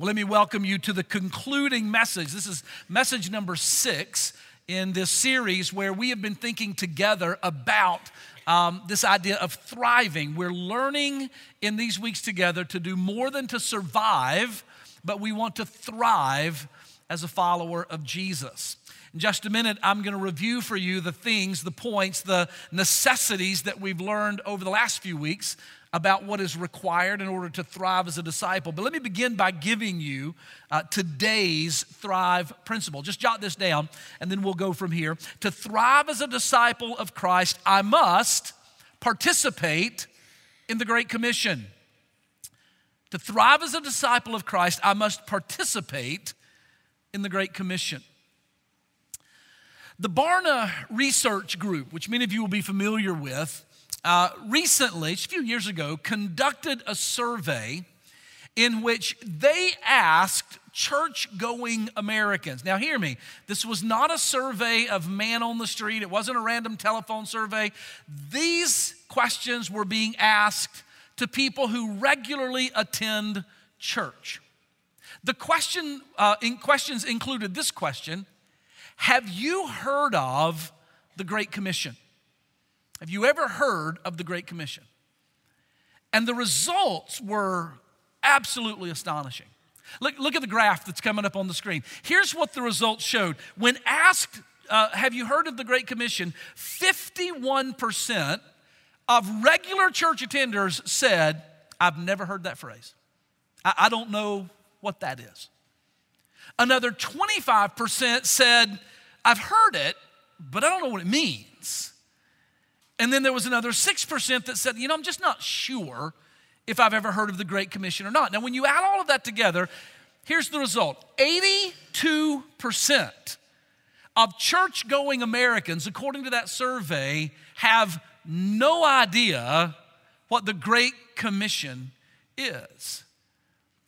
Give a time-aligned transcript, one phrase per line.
[0.00, 2.28] Well, let me welcome you to the concluding message.
[2.28, 4.32] This is message number six
[4.66, 8.10] in this series where we have been thinking together about
[8.46, 10.36] um, this idea of thriving.
[10.36, 11.28] We're learning
[11.60, 14.64] in these weeks together to do more than to survive,
[15.04, 16.66] but we want to thrive
[17.10, 18.78] as a follower of Jesus.
[19.12, 22.48] In just a minute, I'm going to review for you the things, the points, the
[22.72, 25.58] necessities that we've learned over the last few weeks
[25.92, 28.70] about what is required in order to thrive as a disciple.
[28.70, 30.34] But let me begin by giving you
[30.70, 33.02] uh, today's thrive principle.
[33.02, 33.88] Just jot this down,
[34.20, 35.16] and then we'll go from here.
[35.40, 38.52] To thrive as a disciple of Christ, I must
[39.00, 40.06] participate
[40.68, 41.66] in the Great Commission.
[43.10, 46.34] To thrive as a disciple of Christ, I must participate
[47.12, 48.04] in the Great Commission.
[49.98, 53.66] The Barna Research Group, which many of you will be familiar with,
[54.04, 57.84] uh, recently, a few years ago, conducted a survey
[58.56, 62.64] in which they asked church going Americans.
[62.64, 66.36] Now, hear me, this was not a survey of man on the street, it wasn't
[66.36, 67.72] a random telephone survey.
[68.32, 70.82] These questions were being asked
[71.16, 73.44] to people who regularly attend
[73.78, 74.40] church.
[75.22, 78.26] The question, uh, in questions included this question
[78.96, 80.72] Have you heard of
[81.16, 81.96] the Great Commission?
[83.00, 84.84] Have you ever heard of the Great Commission?
[86.12, 87.72] And the results were
[88.22, 89.46] absolutely astonishing.
[90.00, 91.82] Look, look at the graph that's coming up on the screen.
[92.02, 93.36] Here's what the results showed.
[93.56, 96.34] When asked, uh, Have you heard of the Great Commission?
[96.56, 98.40] 51%
[99.08, 101.42] of regular church attenders said,
[101.80, 102.94] I've never heard that phrase.
[103.64, 104.48] I, I don't know
[104.80, 105.48] what that is.
[106.58, 108.78] Another 25% said,
[109.24, 109.96] I've heard it,
[110.38, 111.92] but I don't know what it means.
[113.00, 116.12] And then there was another 6% that said, you know, I'm just not sure
[116.66, 118.30] if I've ever heard of the Great Commission or not.
[118.30, 119.70] Now, when you add all of that together,
[120.26, 123.10] here's the result 82%
[124.16, 129.74] of church going Americans, according to that survey, have no idea
[130.28, 131.92] what the Great Commission
[132.36, 133.04] is.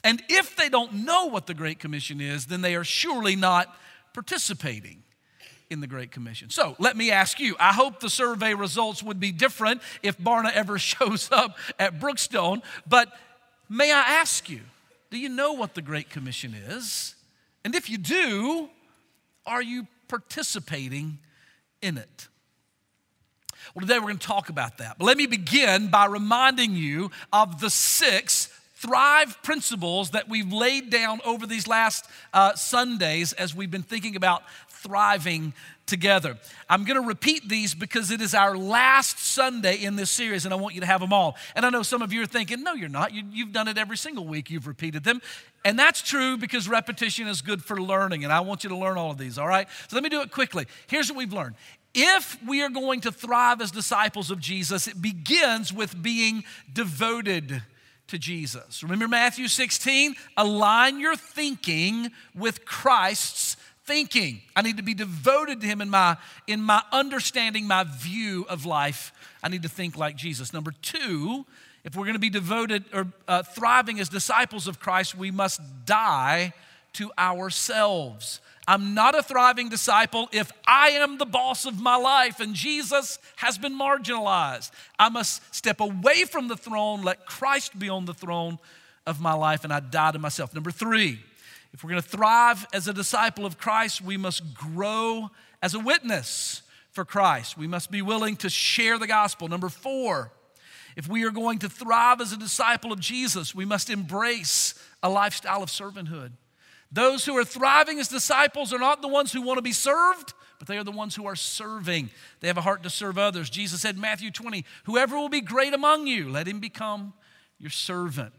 [0.03, 3.76] And if they don't know what the Great Commission is, then they are surely not
[4.15, 5.03] participating
[5.72, 6.50] in the Great Commission.
[6.50, 10.53] So let me ask you I hope the survey results would be different if Barna
[10.53, 13.09] ever shows up at Brookstone, but
[13.69, 14.60] may I ask you,
[15.10, 17.15] do you know what the Great Commission is?
[17.65, 18.69] And if you do,
[19.47, 21.19] are you participating
[21.81, 22.28] in it?
[23.75, 24.99] Well, today we're going to talk about that.
[24.99, 30.91] But let me begin by reminding you of the six thrive principles that we've laid
[30.91, 32.04] down over these last
[32.34, 34.43] uh, Sundays as we've been thinking about
[34.82, 35.54] thriving
[35.87, 36.38] together.
[36.69, 40.54] I'm going to repeat these because it is our last Sunday in this series, and
[40.54, 41.37] I want you to have them all.
[41.54, 43.12] And I know some of you are thinking, no, you're not.
[43.12, 45.21] You, have done it every single week, you've repeated them.
[45.65, 48.97] And that's true because repetition is good for learning, and I want you to learn
[48.97, 49.69] all of these, all right?
[49.88, 50.66] So let me do it quickly.
[50.87, 51.56] Here's what we've learned.
[51.94, 57.62] If we are going to thrive as disciples of Jesus, it begins with being devoted
[58.09, 58.82] to Jesus.
[58.82, 60.15] Remember Matthew 16?
[60.37, 63.56] Align your thinking with Christ's
[63.92, 64.41] thinking.
[64.56, 66.16] I need to be devoted to him in my
[66.47, 69.12] in my understanding my view of life.
[69.42, 70.54] I need to think like Jesus.
[70.54, 71.44] Number 2,
[71.84, 75.60] if we're going to be devoted or uh, thriving as disciples of Christ, we must
[75.84, 76.54] die
[76.94, 78.41] to ourselves.
[78.66, 83.19] I'm not a thriving disciple if I am the boss of my life and Jesus
[83.36, 84.70] has been marginalized.
[84.98, 88.59] I must step away from the throne, let Christ be on the throne
[89.06, 90.54] of my life, and I die to myself.
[90.54, 91.19] Number three,
[91.72, 95.31] if we're going to thrive as a disciple of Christ, we must grow
[95.62, 97.56] as a witness for Christ.
[97.56, 99.49] We must be willing to share the gospel.
[99.49, 100.33] Number four,
[100.97, 105.09] if we are going to thrive as a disciple of Jesus, we must embrace a
[105.09, 106.33] lifestyle of servanthood.
[106.91, 110.34] Those who are thriving as disciples are not the ones who want to be served,
[110.59, 112.10] but they are the ones who are serving.
[112.41, 113.49] They have a heart to serve others.
[113.49, 117.15] Jesus said, Matthew 20, whoever will be great among you, let him become
[117.59, 118.34] your servant.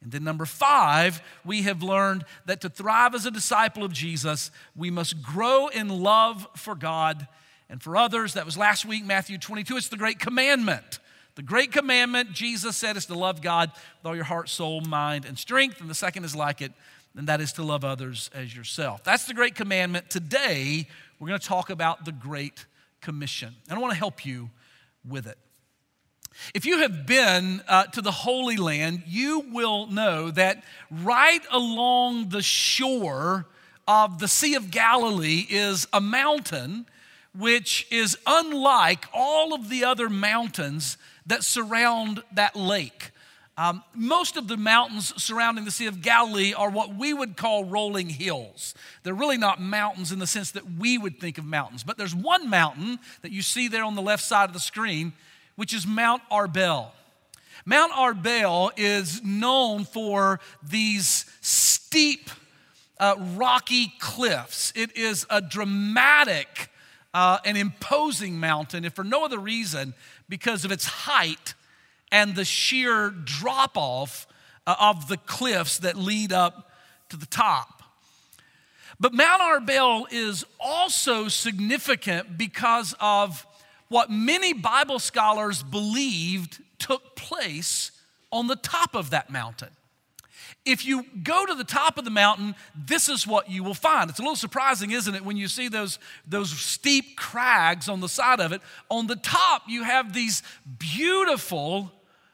[0.00, 4.50] And then, number five, we have learned that to thrive as a disciple of Jesus,
[4.76, 7.26] we must grow in love for God
[7.68, 8.34] and for others.
[8.34, 9.76] That was last week, Matthew 22.
[9.76, 11.00] It's the great commandment.
[11.34, 15.24] The great commandment, Jesus said, is to love God with all your heart, soul, mind,
[15.24, 15.80] and strength.
[15.80, 16.72] And the second is like it,
[17.16, 19.04] and that is to love others as yourself.
[19.04, 20.10] That's the great commandment.
[20.10, 20.86] Today,
[21.18, 22.66] we're going to talk about the Great
[23.00, 23.54] Commission.
[23.68, 24.50] And I want to help you
[25.08, 25.38] with it.
[26.54, 32.30] If you have been uh, to the Holy Land, you will know that right along
[32.30, 33.46] the shore
[33.86, 36.86] of the Sea of Galilee is a mountain
[37.36, 43.12] which is unlike all of the other mountains that surround that lake.
[43.56, 47.64] Um, most of the mountains surrounding the Sea of Galilee are what we would call
[47.64, 48.72] rolling hills.
[49.02, 52.14] They're really not mountains in the sense that we would think of mountains, but there's
[52.14, 55.12] one mountain that you see there on the left side of the screen,
[55.58, 56.86] which is Mount Arbel.
[57.66, 62.30] Mount Arbel is known for these steep,
[63.00, 64.72] uh, rocky cliffs.
[64.76, 66.70] It is a dramatic
[67.12, 69.94] uh, and imposing mountain, if for no other reason,
[70.28, 71.54] because of its height
[72.12, 74.28] and the sheer drop off
[74.64, 76.70] uh, of the cliffs that lead up
[77.08, 77.82] to the top.
[79.00, 83.44] But Mount Arbel is also significant because of
[83.88, 87.90] what many Bible scholars believed took place
[88.30, 89.70] on the top of that mountain.
[90.64, 94.10] If you go to the top of the mountain, this is what you will find.
[94.10, 98.08] It's a little surprising, isn't it, when you see those, those steep crags on the
[98.08, 98.60] side of it.
[98.90, 100.42] On the top, you have these
[100.78, 101.90] beautiful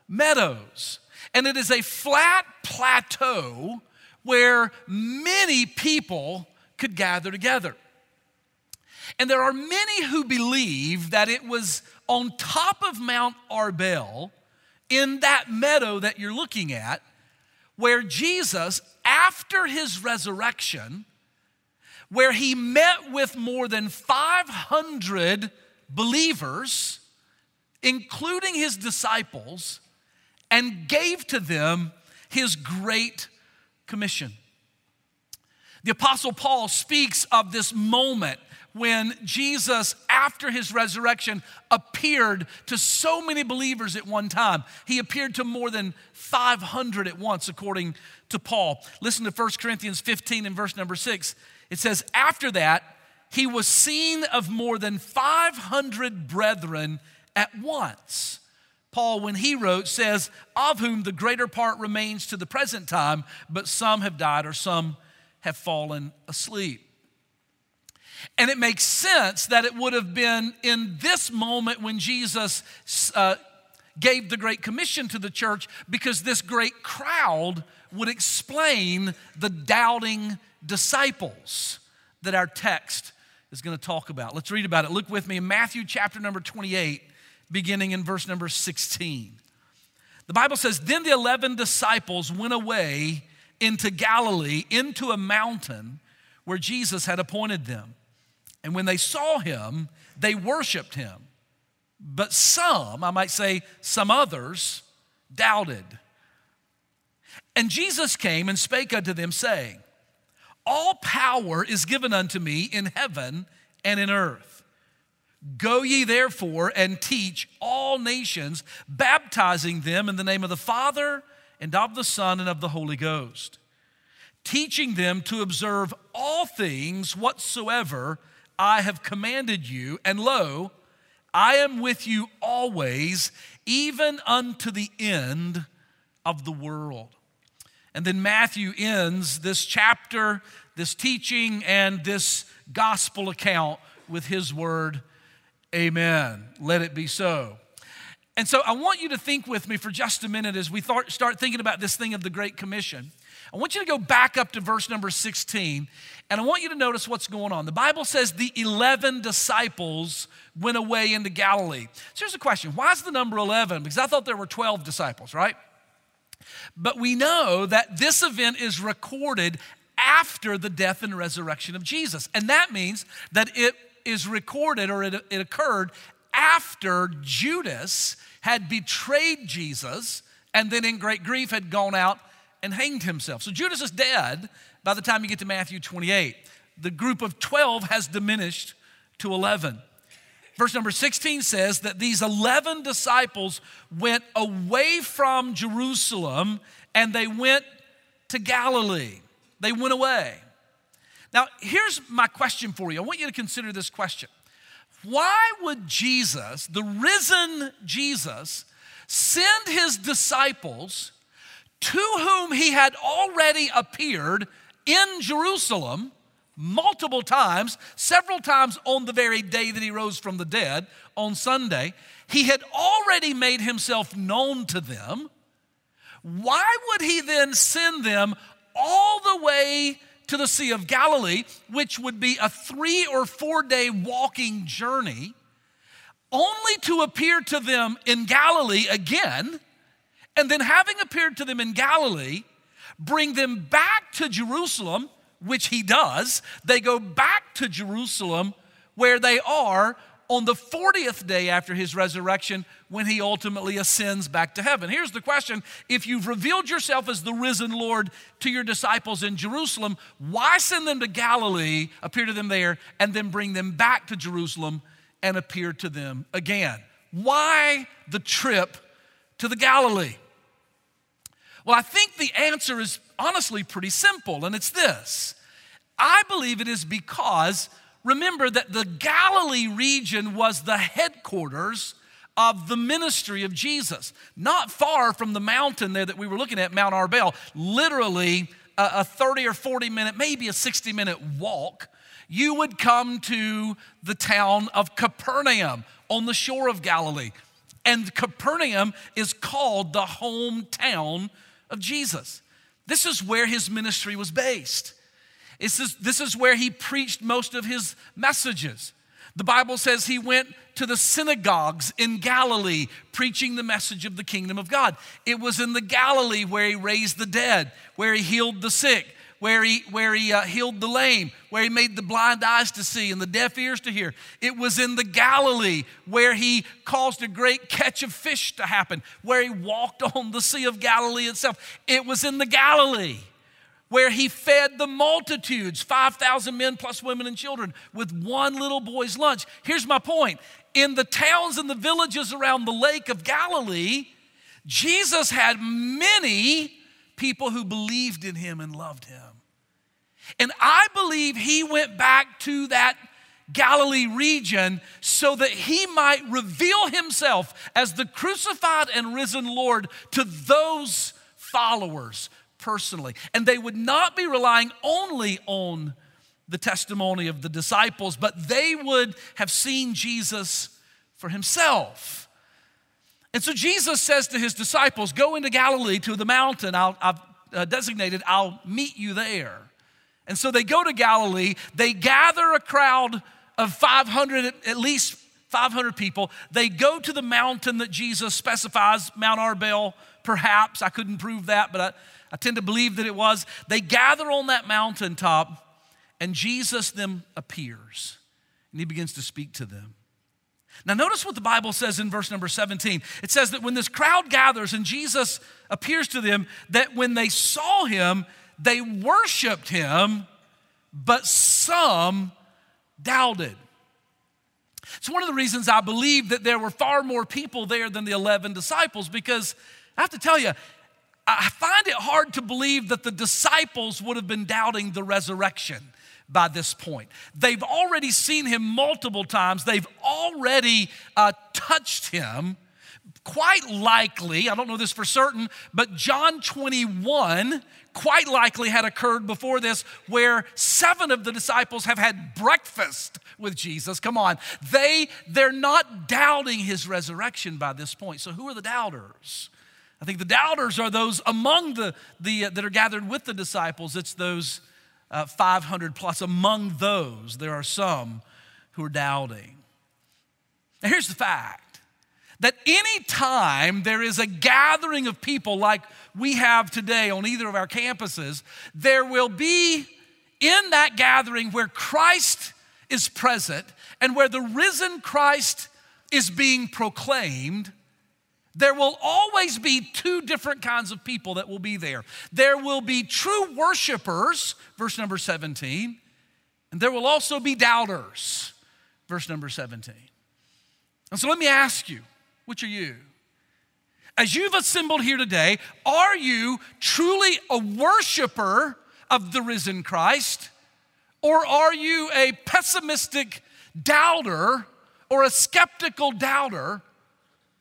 [0.09, 0.99] meadows.
[1.33, 3.81] And it is a flat plateau
[4.25, 7.77] where many people could gather together.
[9.19, 14.31] And there are many who believe that it was on top of Mount Arbel,
[14.91, 17.03] in that meadow that you're looking at,
[17.77, 21.05] where Jesus, after his resurrection,
[22.11, 25.51] where he met with more than 500
[25.89, 27.01] believers,
[27.83, 29.81] including his disciples,
[30.51, 31.93] and gave to them
[32.29, 33.29] his great
[33.87, 34.33] commission.
[35.83, 38.39] The Apostle Paul speaks of this moment
[38.75, 44.65] when Jesus, after his resurrection, appeared to so many believers at one time.
[44.87, 47.95] He appeared to more than 500 at once, according
[48.29, 48.85] to Paul.
[49.01, 51.35] Listen to 1 Corinthians 15 and verse number 6.
[51.71, 52.97] It says, After that,
[53.31, 57.01] he was seen of more than 500 brethren
[57.35, 58.41] at once
[58.95, 63.25] Paul, when he wrote, says, Of whom the greater part remains to the present time,
[63.51, 64.97] but some have died or some
[65.41, 66.89] have fallen asleep.
[68.39, 72.63] And it makes sense that it would have been in this moment when Jesus
[73.15, 73.37] uh,
[73.99, 80.39] gave the Great Commission to the church because this great crowd would explain the doubting
[80.65, 81.79] disciples
[82.23, 83.13] that our text
[83.53, 84.35] is going to talk about.
[84.35, 84.91] Let's read about it.
[84.91, 87.03] Look with me in Matthew chapter number 28
[87.51, 89.39] beginning in verse number 16.
[90.27, 93.25] The Bible says, Then the 11 disciples went away
[93.61, 96.01] into Galilee, into a mountain
[96.45, 97.95] where Jesus had appointed them.
[98.65, 101.29] And when they saw him, they worshiped him.
[102.01, 104.83] But some, I might say some others,
[105.33, 105.85] doubted.
[107.55, 109.81] And Jesus came and spake unto them, saying,
[110.67, 113.47] All power is given unto me in heaven
[113.85, 114.63] and in earth.
[115.59, 121.23] Go ye therefore and teach all nations, baptizing them in the name of the Father
[121.61, 123.59] and of the Son and of the Holy Ghost,
[124.43, 128.19] teaching them to observe all things whatsoever
[128.59, 129.99] I have commanded you.
[130.05, 130.73] And lo,
[131.33, 133.33] I am with you always,
[133.67, 135.67] even unto the end
[136.25, 137.17] of the world.
[137.95, 140.43] And then Matthew ends this chapter,
[140.77, 143.79] this teaching, and this gospel account
[144.09, 145.03] with his word
[145.75, 146.45] Amen.
[146.61, 147.59] Let it be so.
[148.37, 150.81] And so I want you to think with me for just a minute as we
[150.81, 153.11] start thinking about this thing of the Great Commission.
[153.55, 155.87] I want you to go back up to verse number 16,
[156.29, 157.67] and I want you to notice what's going on.
[157.67, 160.27] The Bible says the 11 disciples
[160.61, 161.87] went away into Galilee.
[162.15, 163.85] So here's a question why is the number 11?
[163.85, 165.55] Because I thought there were 12 disciples, right?
[166.77, 169.59] But we know that this event is recorded
[169.97, 172.29] after the death and resurrection of Jesus.
[172.35, 175.93] And that means that it is recorded or it, it occurred
[176.33, 182.19] after Judas had betrayed Jesus and then in great grief had gone out
[182.65, 183.43] and hanged himself.
[183.43, 184.49] So Judas is dead
[184.83, 186.35] by the time you get to Matthew 28.
[186.81, 188.73] The group of 12 has diminished
[189.19, 189.79] to 11.
[190.57, 193.61] Verse number 16 says that these 11 disciples
[193.97, 196.59] went away from Jerusalem
[196.95, 197.67] and they went
[198.29, 199.21] to Galilee.
[199.61, 200.35] They went away.
[201.35, 203.01] Now, here's my question for you.
[203.01, 204.31] I want you to consider this question.
[205.03, 208.65] Why would Jesus, the risen Jesus,
[209.07, 211.13] send his disciples
[211.81, 214.47] to whom he had already appeared
[214.87, 216.13] in Jerusalem
[216.57, 221.35] multiple times, several times on the very day that he rose from the dead, on
[221.35, 221.95] Sunday?
[222.27, 225.29] He had already made himself known to them.
[226.23, 228.35] Why would he then send them
[228.75, 233.63] all the way to the Sea of Galilee, which would be a three or four
[233.63, 235.35] day walking journey,
[236.33, 239.61] only to appear to them in Galilee again
[240.37, 242.45] And then, having appeared to them in Galilee,
[242.99, 245.09] bring them back to Jerusalem,
[245.45, 246.43] which he does.
[246.65, 248.55] They go back to Jerusalem
[248.95, 249.97] where they are
[250.29, 254.89] on the 40th day after his resurrection when he ultimately ascends back to heaven.
[254.89, 258.11] Here's the question If you've revealed yourself as the risen Lord
[258.41, 263.13] to your disciples in Jerusalem, why send them to Galilee, appear to them there, and
[263.13, 264.83] then bring them back to Jerusalem
[265.23, 266.81] and appear to them again?
[267.11, 268.77] Why the trip
[269.39, 270.17] to the Galilee?
[271.65, 275.35] Well, I think the answer is honestly pretty simple, and it's this
[275.99, 277.69] I believe it is because
[278.03, 281.95] remember that the Galilee region was the headquarters
[282.37, 284.13] of the ministry of Jesus.
[284.37, 288.91] Not far from the mountain there that we were looking at, Mount Arbel, literally a,
[288.97, 291.89] a 30 or 40 minute, maybe a 60 minute walk,
[292.29, 297.31] you would come to the town of Capernaum on the shore of Galilee.
[297.85, 301.31] And Capernaum is called the hometown
[301.75, 302.41] of Jesus.
[302.87, 304.95] This is where his ministry was based.
[305.61, 308.95] This is, this is where he preached most of his messages.
[309.37, 314.25] The Bible says he went to the synagogues in Galilee preaching the message of the
[314.25, 314.97] kingdom of God.
[315.27, 319.07] It was in the Galilee where he raised the dead, where he healed the sick,
[319.45, 322.83] where he, where he uh, healed the lame, where he made the blind eyes to
[322.83, 324.15] see and the deaf ears to hear.
[324.41, 329.03] It was in the Galilee where he caused a great catch of fish to happen,
[329.21, 331.79] where he walked on the Sea of Galilee itself.
[331.87, 333.19] It was in the Galilee
[333.91, 339.19] where he fed the multitudes 5,000 men plus women and children with one little boy's
[339.19, 339.45] lunch.
[339.63, 340.41] Here's my point
[340.73, 344.07] in the towns and the villages around the lake of Galilee,
[344.65, 346.73] Jesus had many
[347.17, 349.34] people who believed in him and loved him.
[350.39, 352.97] And I believe he went back to that
[353.53, 360.25] Galilee region so that he might reveal himself as the crucified and risen Lord to
[360.25, 363.15] those followers personally.
[363.33, 365.95] And they would not be relying only on
[366.49, 370.69] the testimony of the disciples, but they would have seen Jesus
[371.17, 372.29] for himself.
[373.33, 377.21] And so Jesus says to his disciples, Go into Galilee to the mountain i have
[377.53, 379.64] uh, designated, I'll meet you there.
[380.27, 383.23] And so they go to Galilee, they gather a crowd
[383.59, 385.17] of 500, at least
[385.49, 386.31] 500 people.
[386.51, 390.83] They go to the mountain that Jesus specifies, Mount Arbel, perhaps.
[390.83, 391.93] I couldn't prove that, but I,
[392.33, 393.47] I tend to believe that it was.
[393.69, 395.65] They gather on that mountaintop,
[396.21, 398.19] and Jesus then appears,
[398.73, 399.95] and he begins to speak to them.
[400.85, 403.01] Now, notice what the Bible says in verse number 17.
[403.23, 405.39] It says that when this crowd gathers and Jesus
[405.71, 408.27] appears to them, that when they saw him,
[408.59, 410.27] they worshiped him,
[410.93, 412.33] but some
[413.03, 413.57] doubted.
[414.97, 418.05] It's one of the reasons I believe that there were far more people there than
[418.05, 419.55] the 11 disciples because
[419.97, 420.53] I have to tell you,
[421.27, 425.79] I find it hard to believe that the disciples would have been doubting the resurrection
[426.29, 427.09] by this point.
[427.35, 432.57] They've already seen him multiple times, they've already uh, touched him.
[433.25, 437.63] Quite likely, I don't know this for certain, but John 21
[437.95, 443.55] quite likely had occurred before this, where seven of the disciples have had breakfast with
[443.55, 443.99] Jesus.
[443.99, 444.37] Come on.
[444.71, 448.21] They, they're not doubting his resurrection by this point.
[448.21, 449.49] So, who are the doubters?
[450.03, 453.33] I think the doubters are those among the, the uh, that are gathered with the
[453.33, 453.97] disciples.
[453.97, 454.61] It's those
[455.11, 456.21] uh, 500 plus.
[456.21, 458.21] Among those, there are some
[458.73, 459.57] who are doubting.
[460.83, 461.64] Now, here's the fact
[462.41, 465.83] that anytime there is a gathering of people like
[466.19, 468.43] we have today on either of our campuses,
[468.75, 469.87] there will be
[470.41, 472.53] in that gathering where Christ
[472.91, 473.67] is present
[474.01, 475.69] and where the risen Christ
[476.13, 477.73] is being proclaimed
[478.55, 482.05] there will always be two different kinds of people that will be there.
[482.33, 485.99] There will be true worshipers, verse number 17,
[486.71, 488.53] and there will also be doubters,
[489.09, 489.95] verse number 17.
[491.11, 492.01] And so let me ask you,
[492.47, 492.97] which are you?
[494.17, 498.79] As you've assembled here today, are you truly a worshiper
[499.11, 500.51] of the risen Christ?
[501.21, 503.43] Or are you a pessimistic
[503.81, 504.67] doubter
[505.11, 506.83] or a skeptical doubter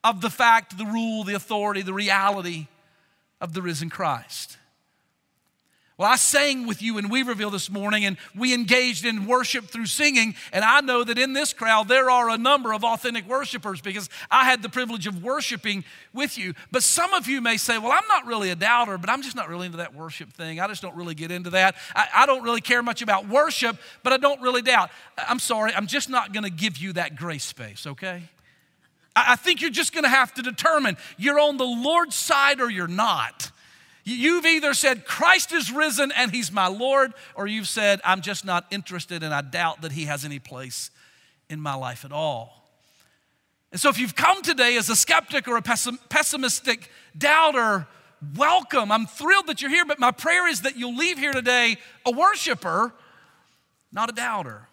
[0.03, 2.67] of the fact, the rule, the authority, the reality
[3.39, 4.57] of the risen Christ.
[5.95, 9.85] Well, I sang with you in Weaverville this morning and we engaged in worship through
[9.85, 10.33] singing.
[10.51, 14.09] And I know that in this crowd there are a number of authentic worshipers because
[14.31, 16.55] I had the privilege of worshiping with you.
[16.71, 19.35] But some of you may say, Well, I'm not really a doubter, but I'm just
[19.35, 20.59] not really into that worship thing.
[20.59, 21.75] I just don't really get into that.
[21.95, 24.89] I, I don't really care much about worship, but I don't really doubt.
[25.15, 28.23] I'm sorry, I'm just not going to give you that grace space, okay?
[29.15, 32.87] I think you're just gonna have to determine you're on the Lord's side or you're
[32.87, 33.51] not.
[34.03, 38.43] You've either said, Christ is risen and he's my Lord, or you've said, I'm just
[38.43, 40.91] not interested and I doubt that he has any place
[41.49, 42.63] in my life at all.
[43.71, 47.87] And so, if you've come today as a skeptic or a pessimistic doubter,
[48.35, 48.91] welcome.
[48.91, 52.11] I'm thrilled that you're here, but my prayer is that you'll leave here today a
[52.11, 52.93] worshiper,
[53.91, 54.67] not a doubter.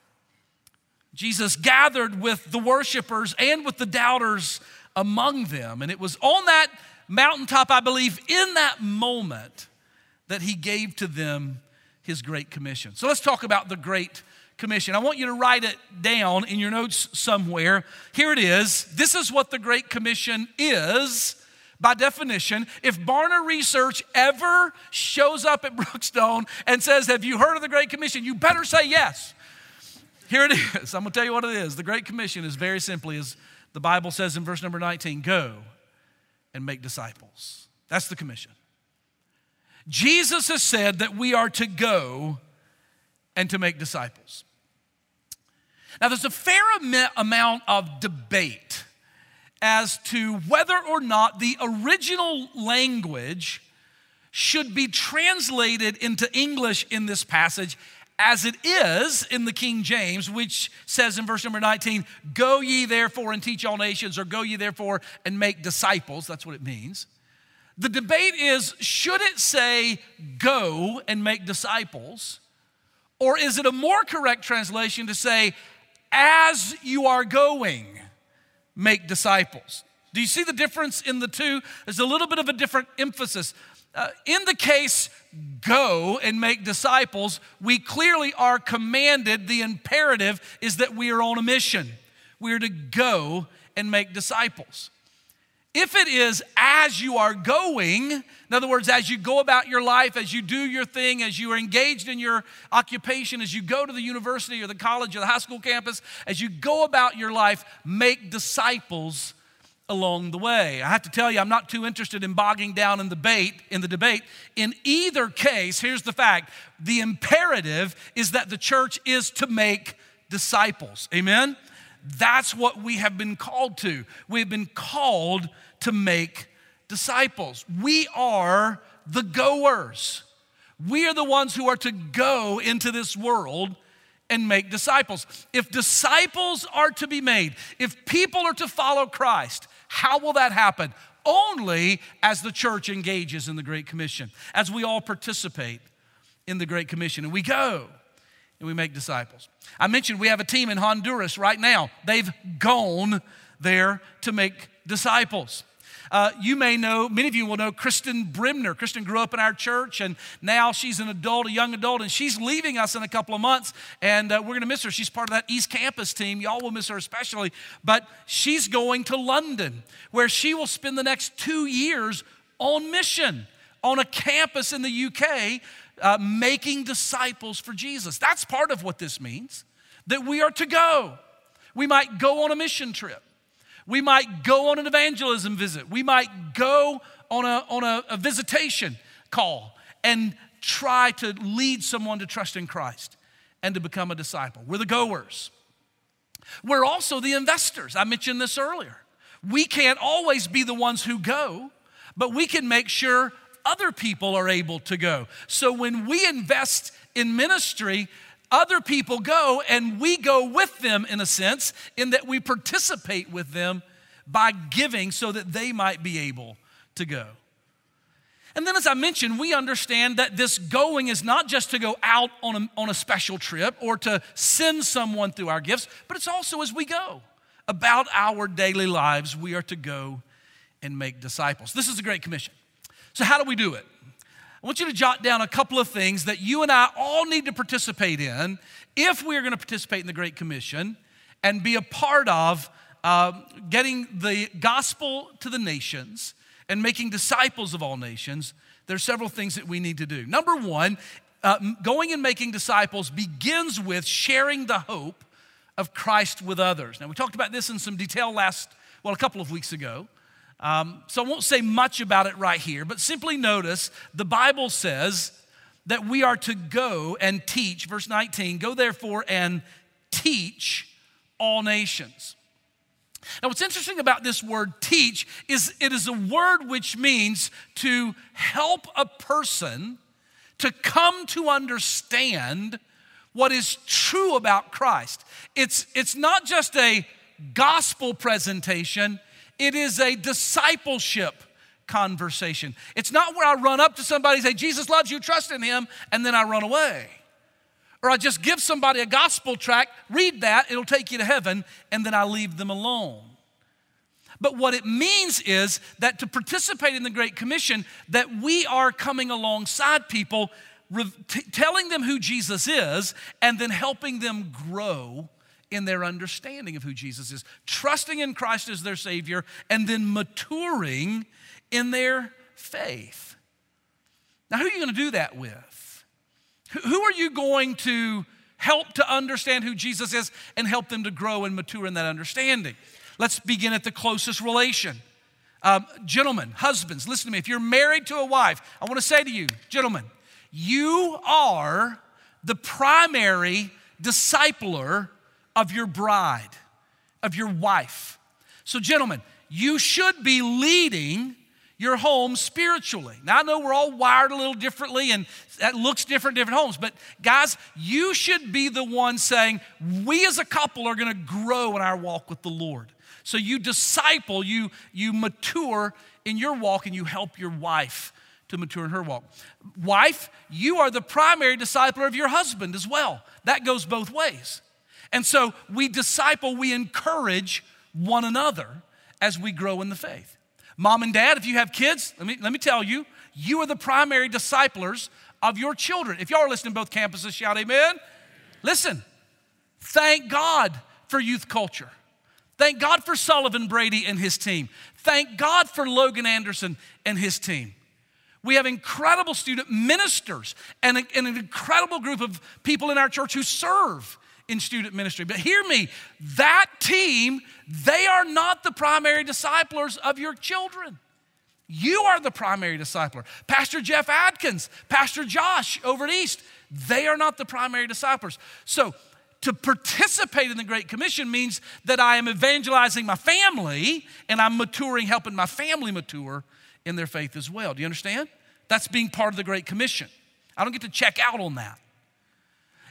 [1.14, 4.60] Jesus gathered with the worshipers and with the doubters
[4.94, 6.66] among them, and it was on that
[7.11, 9.67] mountaintop, I believe, in that moment
[10.29, 11.61] that he gave to them
[12.02, 12.95] his Great Commission.
[12.95, 14.23] So let's talk about the Great
[14.57, 14.95] Commission.
[14.95, 17.85] I want you to write it down in your notes somewhere.
[18.12, 18.85] Here it is.
[18.95, 21.37] This is what the Great Commission is.
[21.81, 27.57] By definition, if Barna Research ever shows up at Brookstone and says, Have you heard
[27.57, 28.25] of the Great Commission?
[28.25, 29.35] You better say yes.
[30.29, 30.52] Here it
[30.83, 30.95] is.
[30.95, 31.75] I'm going to tell you what it is.
[31.75, 33.37] The Great Commission is very simply, as
[33.73, 35.55] the Bible says in verse number 19 go
[36.54, 37.69] and make disciples.
[37.88, 38.52] That's the commission.
[39.88, 42.38] Jesus has said that we are to go
[43.37, 44.45] and to make disciples.
[46.00, 46.62] Now, there's a fair
[47.16, 48.85] amount of debate
[49.61, 53.62] as to whether or not the original language
[54.30, 57.76] should be translated into English in this passage
[58.22, 62.84] as it is in the King James, which says in verse number 19, Go ye
[62.84, 66.26] therefore and teach all nations, or go ye therefore and make disciples.
[66.26, 67.06] That's what it means.
[67.78, 70.00] The debate is should it say
[70.38, 72.40] go and make disciples,
[73.18, 75.54] or is it a more correct translation to say,
[76.12, 77.86] as you are going,
[78.76, 79.82] make disciples?
[80.12, 81.62] Do you see the difference in the two?
[81.86, 83.54] There's a little bit of a different emphasis.
[83.94, 85.11] Uh, in the case,
[85.66, 91.38] go and make disciples, we clearly are commanded, the imperative is that we are on
[91.38, 91.88] a mission.
[92.38, 94.90] We are to go and make disciples.
[95.73, 99.82] If it is as you are going, in other words, as you go about your
[99.82, 103.62] life, as you do your thing, as you are engaged in your occupation, as you
[103.62, 106.83] go to the university or the college or the high school campus, as you go
[106.83, 109.35] about your life, make disciples
[109.90, 110.81] along the way.
[110.81, 113.61] I have to tell you, I'm not too interested in bogging down in the debate.
[113.70, 114.22] In the debate,
[114.57, 119.96] in either case, here's the fact: the imperative is that the church is to make
[120.31, 121.09] disciples.
[121.12, 121.57] Amen.
[122.16, 124.05] That's what we have been called to.
[124.26, 125.50] We have been called
[125.81, 126.48] to make
[126.88, 127.66] disciples.
[127.83, 130.22] We are the goers.
[130.88, 133.76] We are the ones who are to go into this world
[134.31, 135.26] and make disciples.
[135.53, 140.53] If disciples are to be made, if people are to follow Christ, how will that
[140.53, 140.94] happen?
[141.26, 145.81] Only as the church engages in the Great Commission, as we all participate
[146.46, 147.88] in the Great Commission and we go
[148.61, 149.48] and we make disciples.
[149.81, 151.90] I mentioned we have a team in Honduras right now.
[152.07, 153.20] They've gone
[153.59, 155.64] there to make disciples.
[156.11, 158.77] Uh, you may know, many of you will know Kristen Brimner.
[158.77, 162.11] Kristen grew up in our church and now she's an adult, a young adult, and
[162.11, 164.90] she's leaving us in a couple of months and uh, we're going to miss her.
[164.90, 166.40] She's part of that East Campus team.
[166.40, 167.53] Y'all will miss her especially.
[167.85, 172.25] But she's going to London where she will spend the next two years
[172.59, 173.46] on mission
[173.83, 175.61] on a campus in the UK
[176.03, 178.18] uh, making disciples for Jesus.
[178.18, 179.64] That's part of what this means
[180.07, 181.18] that we are to go.
[181.75, 183.23] We might go on a mission trip.
[183.87, 185.90] We might go on an evangelism visit.
[185.90, 188.97] We might go on a, on a, a visitation
[189.31, 193.16] call and try to lead someone to trust in Christ
[193.62, 194.62] and to become a disciple.
[194.66, 195.51] We're the goers.
[196.64, 197.97] We're also the investors.
[197.97, 198.97] I mentioned this earlier.
[199.49, 201.71] We can't always be the ones who go,
[202.16, 203.33] but we can make sure
[203.64, 205.27] other people are able to go.
[205.47, 208.09] So when we invest in ministry,
[208.50, 213.30] other people go and we go with them in a sense, in that we participate
[213.30, 213.82] with them
[214.26, 216.56] by giving so that they might be able
[216.96, 217.26] to go.
[218.56, 221.96] And then, as I mentioned, we understand that this going is not just to go
[222.02, 226.16] out on a, on a special trip or to send someone through our gifts, but
[226.16, 227.22] it's also as we go
[227.68, 230.22] about our daily lives, we are to go
[230.82, 231.72] and make disciples.
[231.72, 232.52] This is a great commission.
[233.12, 233.86] So, how do we do it?
[234.62, 237.25] I want you to jot down a couple of things that you and I all
[237.25, 238.59] need to participate in
[238.94, 240.99] if we are going to participate in the Great Commission
[241.42, 242.68] and be a part of
[243.03, 243.33] uh,
[243.70, 246.35] getting the gospel to the nations
[246.68, 248.53] and making disciples of all nations.
[248.87, 250.27] There are several things that we need to do.
[250.27, 250.99] Number one,
[251.42, 255.25] uh, going and making disciples begins with sharing the hope
[255.79, 257.01] of Christ with others.
[257.01, 258.68] Now, we talked about this in some detail last,
[259.03, 260.07] well, a couple of weeks ago.
[260.61, 264.68] Um, so I won't say much about it right here, but simply notice the Bible
[264.68, 265.33] says
[265.87, 269.62] that we are to go and teach, verse 19, go therefore and
[270.11, 270.88] teach
[271.38, 272.37] all nations.
[273.42, 278.14] Now, what's interesting about this word teach is it is a word which means to
[278.35, 279.99] help a person
[280.59, 282.79] to come to understand
[283.33, 285.25] what is true about Christ.
[285.55, 287.07] It's, it's not just a
[287.55, 289.20] gospel presentation,
[289.61, 291.35] it is a discipleship
[291.87, 292.75] conversation.
[292.96, 295.62] It's not where I run up to somebody and say, Jesus loves you, trust in
[295.62, 297.09] him, and then I run away.
[298.03, 301.64] Or I just give somebody a gospel tract, read that, it'll take you to heaven,
[301.92, 303.23] and then I leave them alone.
[304.40, 308.90] But what it means is that to participate in the Great Commission, that we are
[308.90, 310.51] coming alongside people,
[310.90, 315.29] re- t- telling them who Jesus is, and then helping them grow
[315.70, 320.12] in their understanding of who Jesus is, trusting in Christ as their Savior, and then
[320.12, 321.26] maturing
[321.70, 323.37] in their faith.
[324.50, 326.04] Now, who are you going to do that with?
[326.85, 328.24] Who are you going to
[328.56, 332.06] help to understand who Jesus is and help them to grow and mature in that
[332.06, 332.76] understanding?
[333.18, 334.96] Let's begin at the closest relation.
[335.62, 337.38] Um, gentlemen, husbands, listen to me.
[337.38, 340.04] If you're married to a wife, I want to say to you, gentlemen,
[340.50, 342.00] you are
[342.42, 343.70] the primary
[344.02, 345.11] discipler
[345.56, 346.50] of your bride,
[347.22, 348.18] of your wife.
[348.64, 351.36] So, gentlemen, you should be leading
[351.80, 353.16] your home spiritually.
[353.24, 355.24] Now, I know we're all wired a little differently and
[355.60, 359.60] that looks different different homes, but guys, you should be the one saying,
[360.04, 362.92] we as a couple are gonna grow in our walk with the Lord.
[363.22, 365.94] So you disciple, you, you mature
[366.26, 368.12] in your walk, and you help your wife
[368.48, 369.24] to mature in her walk.
[369.82, 373.22] Wife, you are the primary discipler of your husband as well.
[373.44, 374.60] That goes both ways.
[375.12, 378.68] And so we disciple, we encourage one another
[379.20, 380.37] as we grow in the faith.
[380.77, 383.66] Mom and dad, if you have kids, let me, let me tell you, you are
[383.66, 385.11] the primary disciplers
[385.42, 386.18] of your children.
[386.20, 387.96] If y'all are listening both campuses, shout amen.
[388.62, 389.03] Listen,
[389.81, 391.90] thank God for youth culture.
[392.59, 394.68] Thank God for Sullivan Brady and his team.
[394.99, 397.75] Thank God for Logan Anderson and his team.
[398.42, 403.09] We have incredible student ministers and, a, and, an incredible group of people in our
[403.09, 404.18] church who serve
[404.50, 405.24] in student ministry.
[405.24, 405.88] But hear me,
[406.36, 410.98] that team, they are not the primary disciplers of your children.
[411.68, 413.24] You are the primary discipler.
[413.46, 416.42] Pastor Jeff Adkins, Pastor Josh over at East,
[416.88, 418.38] they are not the primary disciples.
[418.64, 418.92] So,
[419.42, 424.58] to participate in the Great Commission means that I am evangelizing my family and I'm
[424.58, 426.44] maturing, helping my family mature
[426.84, 427.72] in their faith as well.
[427.72, 428.28] Do you understand?
[428.68, 430.08] That's being part of the Great Commission.
[430.58, 431.78] I don't get to check out on that.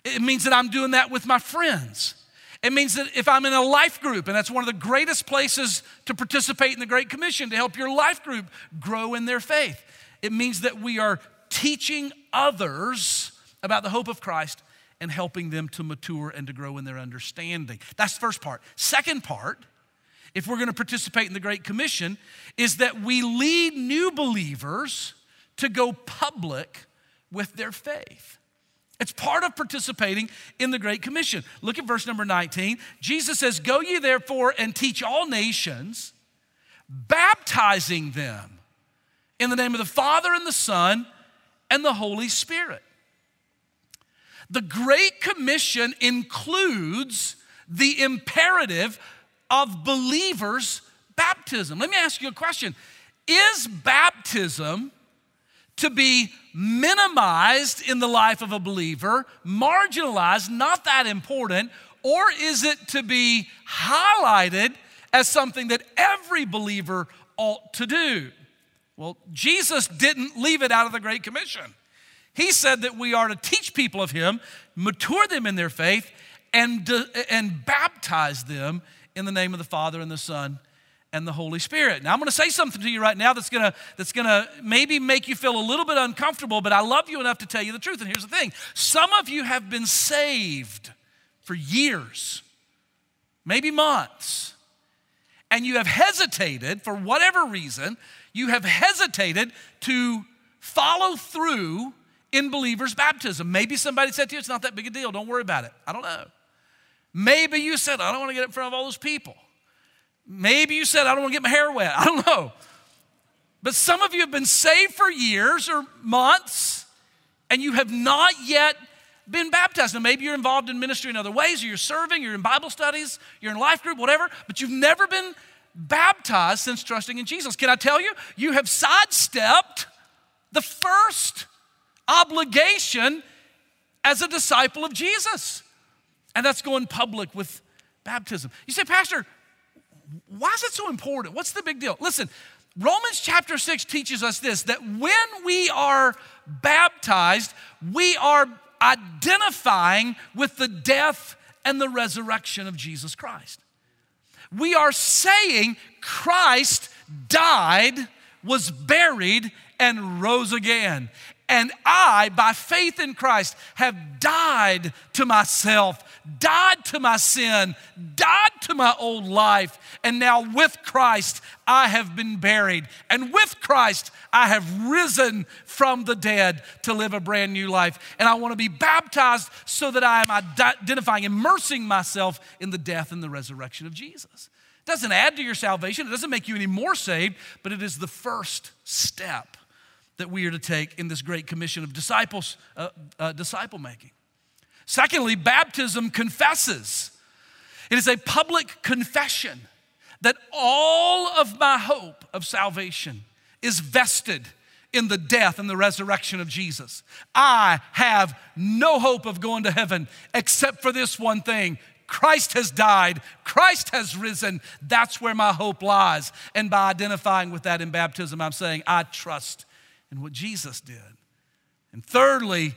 [0.05, 2.15] It means that I'm doing that with my friends.
[2.61, 5.25] It means that if I'm in a life group, and that's one of the greatest
[5.25, 8.47] places to participate in the Great Commission to help your life group
[8.79, 9.81] grow in their faith,
[10.21, 13.31] it means that we are teaching others
[13.63, 14.61] about the hope of Christ
[15.01, 17.79] and helping them to mature and to grow in their understanding.
[17.95, 18.61] That's the first part.
[18.75, 19.65] Second part,
[20.35, 22.17] if we're going to participate in the Great Commission,
[22.57, 25.13] is that we lead new believers
[25.57, 26.85] to go public
[27.31, 28.38] with their faith.
[28.99, 31.43] It's part of participating in the Great Commission.
[31.61, 32.77] Look at verse number 19.
[32.99, 36.11] Jesus says, Go ye therefore and teach all nations,
[36.89, 38.59] baptizing them
[39.39, 41.05] in the name of the Father and the Son
[41.71, 42.83] and the Holy Spirit.
[44.49, 47.37] The Great Commission includes
[47.69, 48.99] the imperative
[49.49, 50.81] of believers'
[51.15, 51.79] baptism.
[51.79, 52.75] Let me ask you a question
[53.27, 54.91] Is baptism
[55.79, 61.71] to be minimized in the life of a believer, marginalized, not that important,
[62.03, 64.73] or is it to be highlighted
[65.13, 68.31] as something that every believer ought to do?
[68.97, 71.73] Well, Jesus didn't leave it out of the Great Commission.
[72.33, 74.39] He said that we are to teach people of Him,
[74.75, 76.11] mature them in their faith,
[76.53, 76.89] and,
[77.29, 78.81] and baptize them
[79.15, 80.59] in the name of the Father and the Son
[81.11, 82.03] and the Holy Spirit.
[82.03, 84.27] Now I'm going to say something to you right now that's going to that's going
[84.27, 87.45] to maybe make you feel a little bit uncomfortable, but I love you enough to
[87.45, 87.99] tell you the truth.
[88.01, 88.53] And here's the thing.
[88.73, 90.91] Some of you have been saved
[91.41, 92.43] for years,
[93.45, 94.53] maybe months.
[95.51, 97.97] And you have hesitated for whatever reason,
[98.33, 100.23] you have hesitated to
[100.59, 101.91] follow through
[102.31, 103.51] in believers' baptism.
[103.51, 105.71] Maybe somebody said to you, it's not that big a deal, don't worry about it.
[105.87, 106.25] I don't know.
[107.13, 109.35] Maybe you said, I don't want to get in front of all those people.
[110.31, 111.91] Maybe you said, I don't want to get my hair wet.
[111.97, 112.51] I don't know.
[113.63, 116.85] But some of you have been saved for years or months,
[117.49, 118.75] and you have not yet
[119.27, 119.95] been baptized.
[119.95, 122.69] Now, maybe you're involved in ministry in other ways, or you're serving, you're in Bible
[122.69, 125.33] studies, you're in life group, whatever, but you've never been
[125.73, 127.55] baptized since trusting in Jesus.
[127.55, 128.13] Can I tell you?
[128.35, 129.87] You have sidestepped
[130.51, 131.47] the first
[132.07, 133.23] obligation
[134.03, 135.63] as a disciple of Jesus,
[136.35, 137.61] and that's going public with
[138.03, 138.51] baptism.
[138.67, 139.25] You say, Pastor,
[140.27, 141.35] Why is it so important?
[141.35, 141.97] What's the big deal?
[141.99, 142.29] Listen,
[142.77, 146.15] Romans chapter 6 teaches us this that when we are
[146.47, 147.53] baptized,
[147.91, 148.47] we are
[148.81, 153.59] identifying with the death and the resurrection of Jesus Christ.
[154.57, 156.89] We are saying Christ
[157.27, 158.07] died,
[158.43, 161.09] was buried, and rose again.
[161.47, 167.75] And I, by faith in Christ, have died to myself, died to my sin,
[168.15, 169.77] died to my old life.
[170.03, 172.87] And now with Christ, I have been buried.
[173.09, 178.15] And with Christ, I have risen from the dead to live a brand new life.
[178.19, 182.77] And I want to be baptized so that I am identifying, immersing myself in the
[182.77, 184.49] death and the resurrection of Jesus.
[184.85, 187.81] It doesn't add to your salvation, it doesn't make you any more saved, but it
[187.81, 189.57] is the first step
[190.17, 194.11] that we are to take in this great commission of disciples, uh, uh, disciple making.
[194.89, 197.11] Secondly, baptism confesses.
[197.91, 199.61] It is a public confession
[200.21, 203.23] that all of my hope of salvation
[203.61, 204.47] is vested
[204.91, 207.03] in the death and the resurrection of Jesus.
[207.35, 212.71] I have no hope of going to heaven except for this one thing Christ has
[212.71, 214.59] died, Christ has risen.
[214.81, 216.31] That's where my hope lies.
[216.55, 219.67] And by identifying with that in baptism, I'm saying, I trust
[220.11, 220.97] in what Jesus did.
[221.93, 222.73] And thirdly,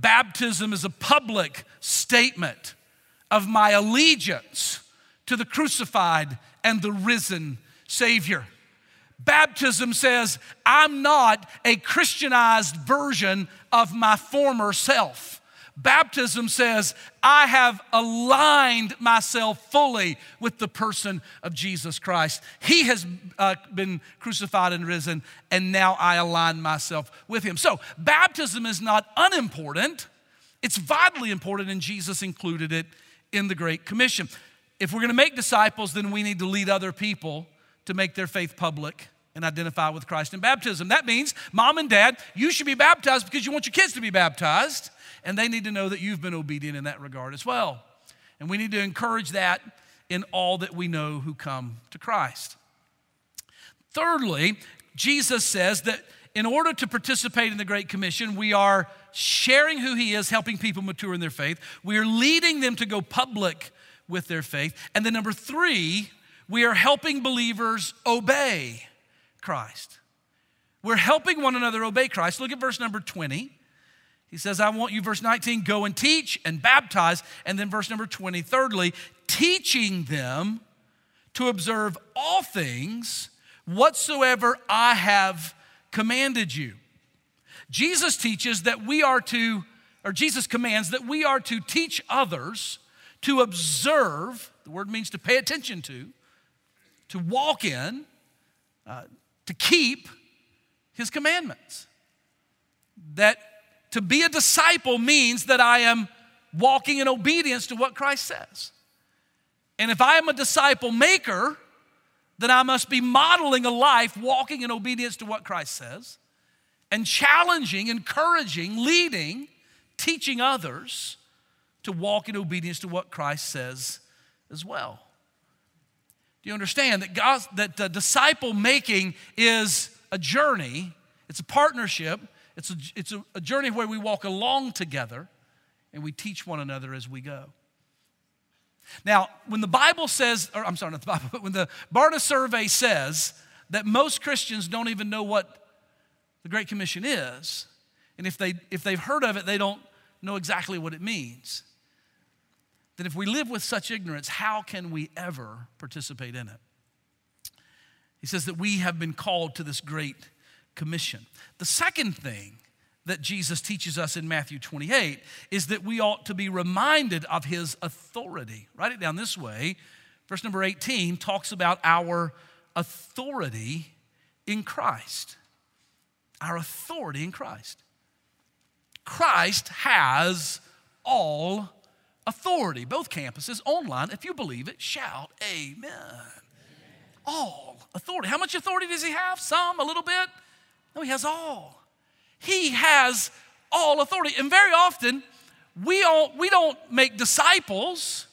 [0.00, 2.74] baptism is a public statement
[3.30, 4.80] of my allegiance
[5.26, 8.46] to the crucified and the risen Savior.
[9.18, 15.40] Baptism says, I'm not a Christianized version of my former self.
[15.76, 22.42] Baptism says, I have aligned myself fully with the person of Jesus Christ.
[22.60, 23.04] He has
[23.40, 27.56] uh, been crucified and risen, and now I align myself with him.
[27.56, 30.06] So, baptism is not unimportant,
[30.62, 32.86] it's vitally important, and Jesus included it
[33.32, 34.28] in the Great Commission.
[34.78, 37.48] If we're gonna make disciples, then we need to lead other people
[37.86, 40.88] to make their faith public and identify with Christ in baptism.
[40.88, 44.00] That means, mom and dad, you should be baptized because you want your kids to
[44.00, 44.90] be baptized
[45.24, 47.82] and they need to know that you've been obedient in that regard as well.
[48.40, 49.60] And we need to encourage that
[50.08, 52.56] in all that we know who come to Christ.
[53.92, 54.58] Thirdly,
[54.96, 59.94] Jesus says that in order to participate in the Great Commission, we are sharing who
[59.94, 61.60] He is, helping people mature in their faith.
[61.84, 63.70] We are leading them to go public
[64.08, 64.74] with their faith.
[64.94, 66.10] And then, number three,
[66.48, 68.82] we are helping believers obey
[69.40, 69.98] Christ.
[70.82, 72.40] We're helping one another obey Christ.
[72.40, 73.52] Look at verse number 20.
[74.34, 77.22] He says, I want you, verse 19, go and teach and baptize.
[77.46, 78.92] And then verse number 20, thirdly,
[79.28, 80.58] teaching them
[81.34, 83.30] to observe all things
[83.64, 85.54] whatsoever I have
[85.92, 86.72] commanded you.
[87.70, 89.62] Jesus teaches that we are to,
[90.04, 92.80] or Jesus commands that we are to teach others
[93.20, 96.08] to observe, the word means to pay attention to,
[97.10, 98.04] to walk in,
[98.84, 99.02] uh,
[99.46, 100.08] to keep
[100.92, 101.86] his commandments.
[103.14, 103.38] That
[103.94, 106.08] to be a disciple means that I am
[106.52, 108.72] walking in obedience to what Christ says.
[109.78, 111.56] And if I am a disciple maker,
[112.36, 116.18] then I must be modeling a life walking in obedience to what Christ says
[116.90, 119.46] and challenging, encouraging, leading,
[119.96, 121.16] teaching others
[121.84, 124.00] to walk in obedience to what Christ says
[124.50, 124.98] as well.
[126.42, 130.92] Do you understand that God, that uh, disciple making is a journey,
[131.28, 132.18] it's a partnership
[132.56, 135.28] it's a, it's a, a journey where we walk along together
[135.92, 137.46] and we teach one another as we go.
[139.04, 142.20] Now, when the Bible says, or I'm sorry, not the Bible, but when the Barna
[142.20, 143.34] survey says
[143.70, 145.66] that most Christians don't even know what
[146.42, 147.66] the Great Commission is,
[148.18, 149.80] and if, they, if they've heard of it, they don't
[150.22, 151.62] know exactly what it means,
[152.96, 156.60] then if we live with such ignorance, how can we ever participate in it?
[158.20, 160.16] He says that we have been called to this great
[160.74, 161.26] commission.
[161.58, 162.58] The second thing
[163.06, 167.44] that Jesus teaches us in Matthew 28 is that we ought to be reminded of
[167.44, 168.68] his authority.
[168.76, 169.76] Write it down this way.
[170.28, 172.32] Verse number 18 talks about our
[172.74, 173.94] authority
[174.46, 175.36] in Christ.
[176.40, 177.82] Our authority in Christ.
[179.04, 180.60] Christ has
[181.04, 181.68] all
[182.26, 182.86] authority.
[182.86, 184.10] Both campuses online.
[184.10, 185.90] If you believe it, shout amen.
[185.90, 186.22] amen.
[187.26, 188.28] All authority.
[188.28, 189.38] How much authority does he have?
[189.38, 190.28] Some, a little bit?
[190.94, 191.82] No, he has all.
[192.38, 193.30] He has
[193.72, 194.34] all authority.
[194.38, 195.22] And very often,
[195.82, 198.26] we don't, we don't make disciples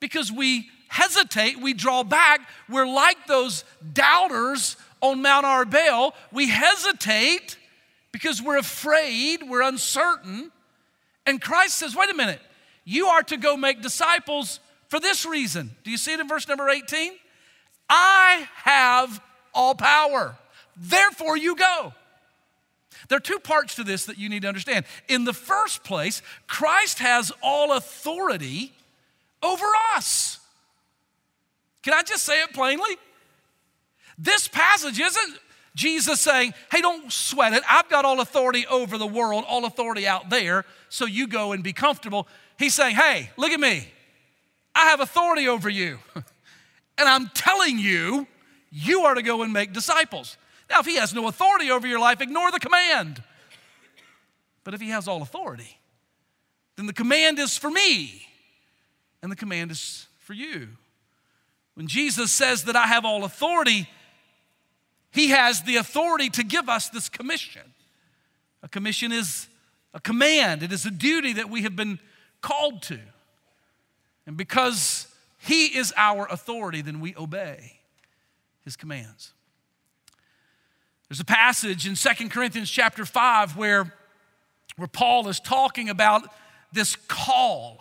[0.00, 2.48] because we hesitate, we draw back.
[2.68, 6.12] We're like those doubters on Mount Arbel.
[6.30, 7.58] We hesitate
[8.12, 10.52] because we're afraid, we're uncertain.
[11.26, 12.40] And Christ says, wait a minute,
[12.84, 15.74] you are to go make disciples for this reason.
[15.82, 17.12] Do you see it in verse number 18?
[17.88, 19.20] I have
[19.52, 20.36] all power.
[20.76, 21.92] Therefore, you go.
[23.08, 24.84] There are two parts to this that you need to understand.
[25.08, 28.72] In the first place, Christ has all authority
[29.42, 30.38] over us.
[31.82, 32.96] Can I just say it plainly?
[34.16, 35.38] This passage isn't
[35.74, 37.62] Jesus saying, hey, don't sweat it.
[37.68, 41.64] I've got all authority over the world, all authority out there, so you go and
[41.64, 42.28] be comfortable.
[42.58, 43.88] He's saying, hey, look at me.
[44.74, 45.98] I have authority over you.
[46.14, 48.26] and I'm telling you,
[48.70, 50.36] you are to go and make disciples.
[50.70, 53.22] Now, if he has no authority over your life, ignore the command.
[54.64, 55.78] But if he has all authority,
[56.76, 58.26] then the command is for me,
[59.22, 60.68] and the command is for you.
[61.74, 63.88] When Jesus says that I have all authority,
[65.12, 67.62] he has the authority to give us this commission.
[68.62, 69.48] A commission is
[69.92, 72.00] a command, it is a duty that we have been
[72.40, 72.98] called to.
[74.26, 75.06] And because
[75.38, 77.80] He is our authority, then we obey
[78.62, 79.33] His commands.
[81.08, 83.92] There's a passage in Second Corinthians chapter 5 where,
[84.76, 86.22] where Paul is talking about
[86.72, 87.78] this call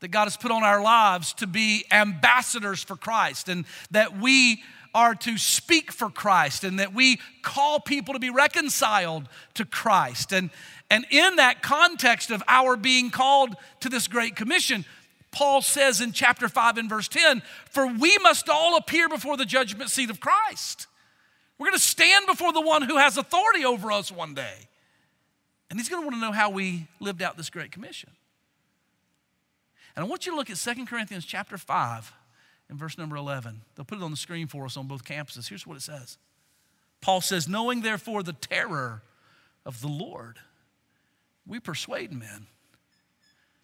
[0.00, 4.62] that God has put on our lives to be ambassadors for Christ and that we
[4.94, 10.32] are to speak for Christ and that we call people to be reconciled to Christ.
[10.32, 10.50] And,
[10.90, 14.84] and in that context of our being called to this great commission,
[15.30, 19.46] Paul says in chapter 5 and verse 10 For we must all appear before the
[19.46, 20.87] judgment seat of Christ.
[21.58, 24.68] We're going to stand before the one who has authority over us one day.
[25.70, 28.10] And he's going to want to know how we lived out this great commission.
[29.96, 32.12] And I want you to look at 2 Corinthians chapter 5
[32.68, 33.62] and verse number 11.
[33.74, 35.48] They'll put it on the screen for us on both campuses.
[35.48, 36.18] Here's what it says
[37.00, 39.02] Paul says, Knowing therefore the terror
[39.66, 40.38] of the Lord,
[41.46, 42.46] we persuade men.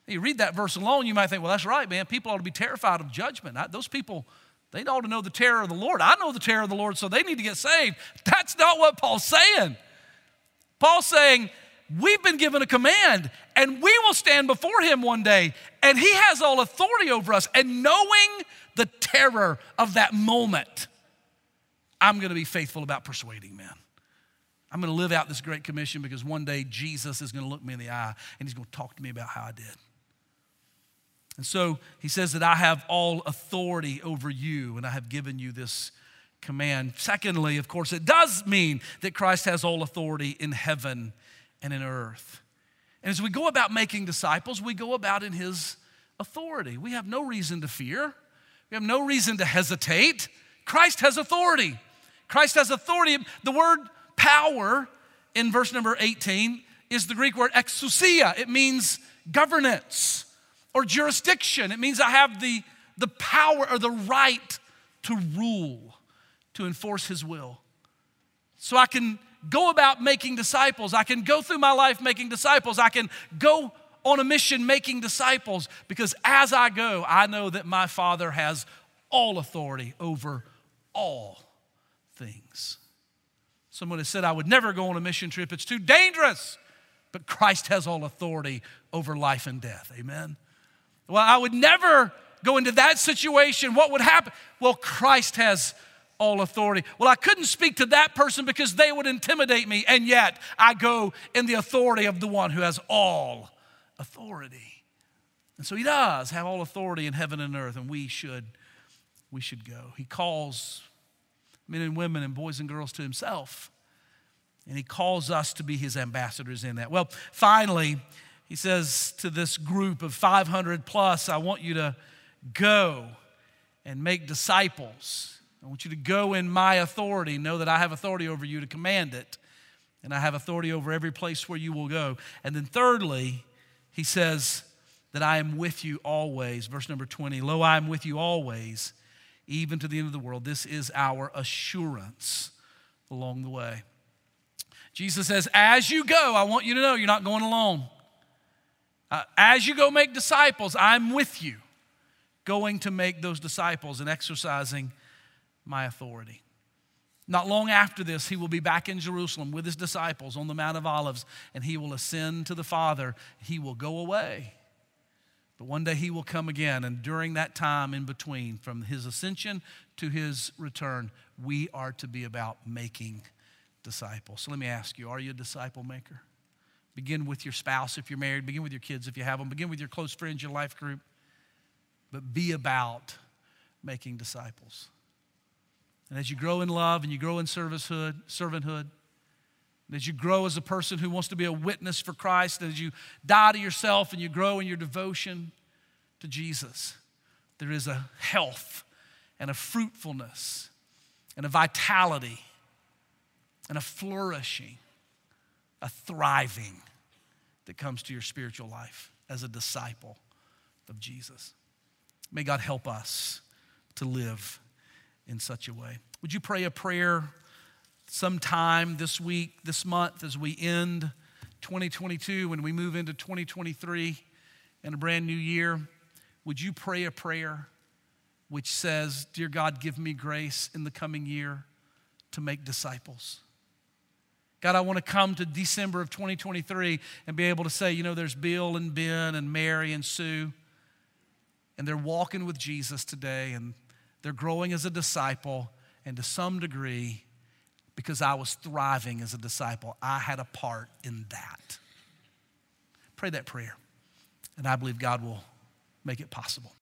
[0.07, 2.05] You read that verse alone, you might think, well, that's right, man.
[2.05, 3.57] People ought to be terrified of judgment.
[3.57, 4.27] I, those people,
[4.75, 6.01] they ought to know the terror of the Lord.
[6.01, 7.95] I know the terror of the Lord, so they need to get saved.
[8.25, 9.77] That's not what Paul's saying.
[10.81, 11.49] Paul's saying,
[12.01, 16.13] we've been given a command and we will stand before him one day and he
[16.13, 17.49] has all authority over us.
[17.55, 18.43] And knowing
[18.75, 20.89] the terror of that moment,
[22.01, 23.71] I'm going to be faithful about persuading men.
[24.73, 27.49] I'm going to live out this great commission because one day Jesus is going to
[27.49, 29.53] look me in the eye and he's going to talk to me about how I
[29.53, 29.67] did.
[31.37, 35.39] And so he says that I have all authority over you and I have given
[35.39, 35.91] you this
[36.41, 36.93] command.
[36.97, 41.13] Secondly, of course, it does mean that Christ has all authority in heaven
[41.63, 42.41] and in earth.
[43.03, 45.77] And as we go about making disciples, we go about in his
[46.21, 46.79] authority.
[46.79, 48.15] We have no reason to fear.
[48.71, 50.29] We have no reason to hesitate.
[50.65, 51.79] Christ has authority.
[52.29, 53.19] Christ has authority.
[53.43, 53.81] The word
[54.17, 54.89] power
[55.35, 58.39] in verse number 18 is the Greek word exousia.
[58.39, 58.99] It means
[59.31, 60.27] governance
[60.75, 61.73] or jurisdiction.
[61.73, 62.63] It means I have the,
[62.99, 64.59] the power or the right
[65.05, 65.99] to rule,
[66.55, 67.61] to enforce his will.
[68.57, 70.95] So I can go about making disciples.
[70.95, 72.79] I can go through my life making disciples.
[72.79, 73.73] I can go
[74.05, 78.67] on a mission making disciples because as I go, I know that my Father has
[79.11, 80.45] all authority over
[80.93, 81.39] all
[82.15, 82.79] things.
[83.71, 86.59] Someone has said, I would never go on a mission trip, it's too dangerous.
[87.13, 89.93] But Christ has all authority over life and death.
[89.97, 90.37] Amen.
[91.09, 92.13] Well, I would never
[92.45, 93.75] go into that situation.
[93.75, 94.33] What would happen?
[94.61, 95.75] Well, Christ has
[96.19, 96.85] all authority.
[96.99, 100.75] Well, I couldn't speak to that person because they would intimidate me, and yet I
[100.75, 103.51] go in the authority of the one who has all
[103.99, 104.85] authority.
[105.57, 108.45] And so he does have all authority in heaven and earth, and we should,
[109.31, 109.93] we should go.
[109.97, 110.83] He calls
[111.69, 113.71] men and women and boys and girls to himself.
[114.67, 116.91] And he calls us to be his ambassadors in that.
[116.91, 118.01] Well, finally,
[118.45, 121.97] he says to this group of 500 plus, I want you to
[122.53, 123.09] go
[123.85, 125.39] and make disciples.
[125.63, 127.39] I want you to go in my authority.
[127.39, 129.39] Know that I have authority over you to command it,
[130.03, 132.19] and I have authority over every place where you will go.
[132.43, 133.45] And then, thirdly,
[133.91, 134.65] he says
[135.13, 136.67] that I am with you always.
[136.67, 138.93] Verse number 20 Lo, I am with you always,
[139.47, 140.45] even to the end of the world.
[140.45, 142.51] This is our assurance
[143.11, 143.85] along the way.
[144.93, 147.85] Jesus says, As you go, I want you to know you're not going alone.
[149.15, 151.59] Uh, as you go make disciples, I'm with you,
[152.45, 154.91] going to make those disciples and exercising
[155.65, 156.43] my authority.
[157.29, 160.55] Not long after this, he will be back in Jerusalem with his disciples on the
[160.55, 163.15] Mount of Olives, and he will ascend to the Father.
[163.39, 164.55] He will go away.
[165.59, 169.07] But one day he will come again, and during that time in between, from his
[169.07, 169.63] ascension
[169.97, 173.23] to his return, we are to be about making
[173.85, 174.41] disciples.
[174.41, 176.23] So let me ask you are you a disciple maker?
[176.95, 179.49] Begin with your spouse if you're married, begin with your kids if you have them,
[179.49, 181.01] begin with your close friends, your life group,
[182.13, 183.17] but be about
[183.83, 184.89] making disciples.
[186.11, 188.87] And as you grow in love and you grow in servicehood, servanthood,
[189.89, 192.63] and as you grow as a person who wants to be a witness for Christ,
[192.63, 192.91] as you
[193.25, 195.53] die to yourself and you grow in your devotion
[196.21, 196.97] to Jesus,
[197.59, 198.85] there is a health
[199.39, 200.71] and a fruitfulness
[201.37, 202.41] and a vitality
[203.69, 204.79] and a flourishing,
[205.85, 206.81] a thriving
[207.67, 210.17] that comes to your spiritual life as a disciple
[210.89, 211.53] of Jesus.
[212.33, 213.43] May God help us
[213.97, 214.61] to live
[215.29, 215.99] in such a way.
[216.23, 217.25] Would you pray a prayer
[218.07, 221.13] sometime this week, this month, as we end
[221.61, 224.17] 2022, when we move into 2023
[224.83, 225.79] and a brand new year?
[226.47, 227.69] Would you pray a prayer
[228.49, 231.65] which says, Dear God, give me grace in the coming year
[232.33, 233.41] to make disciples?
[234.65, 238.03] God, I want to come to December of 2023 and be able to say, you
[238.03, 240.55] know, there's Bill and Ben and Mary and Sue,
[241.77, 243.75] and they're walking with Jesus today, and
[244.23, 245.71] they're growing as a disciple,
[246.07, 247.25] and to some degree,
[247.95, 251.77] because I was thriving as a disciple, I had a part in that.
[253.17, 253.77] Pray that prayer,
[254.57, 255.45] and I believe God will
[256.07, 256.73] make it possible.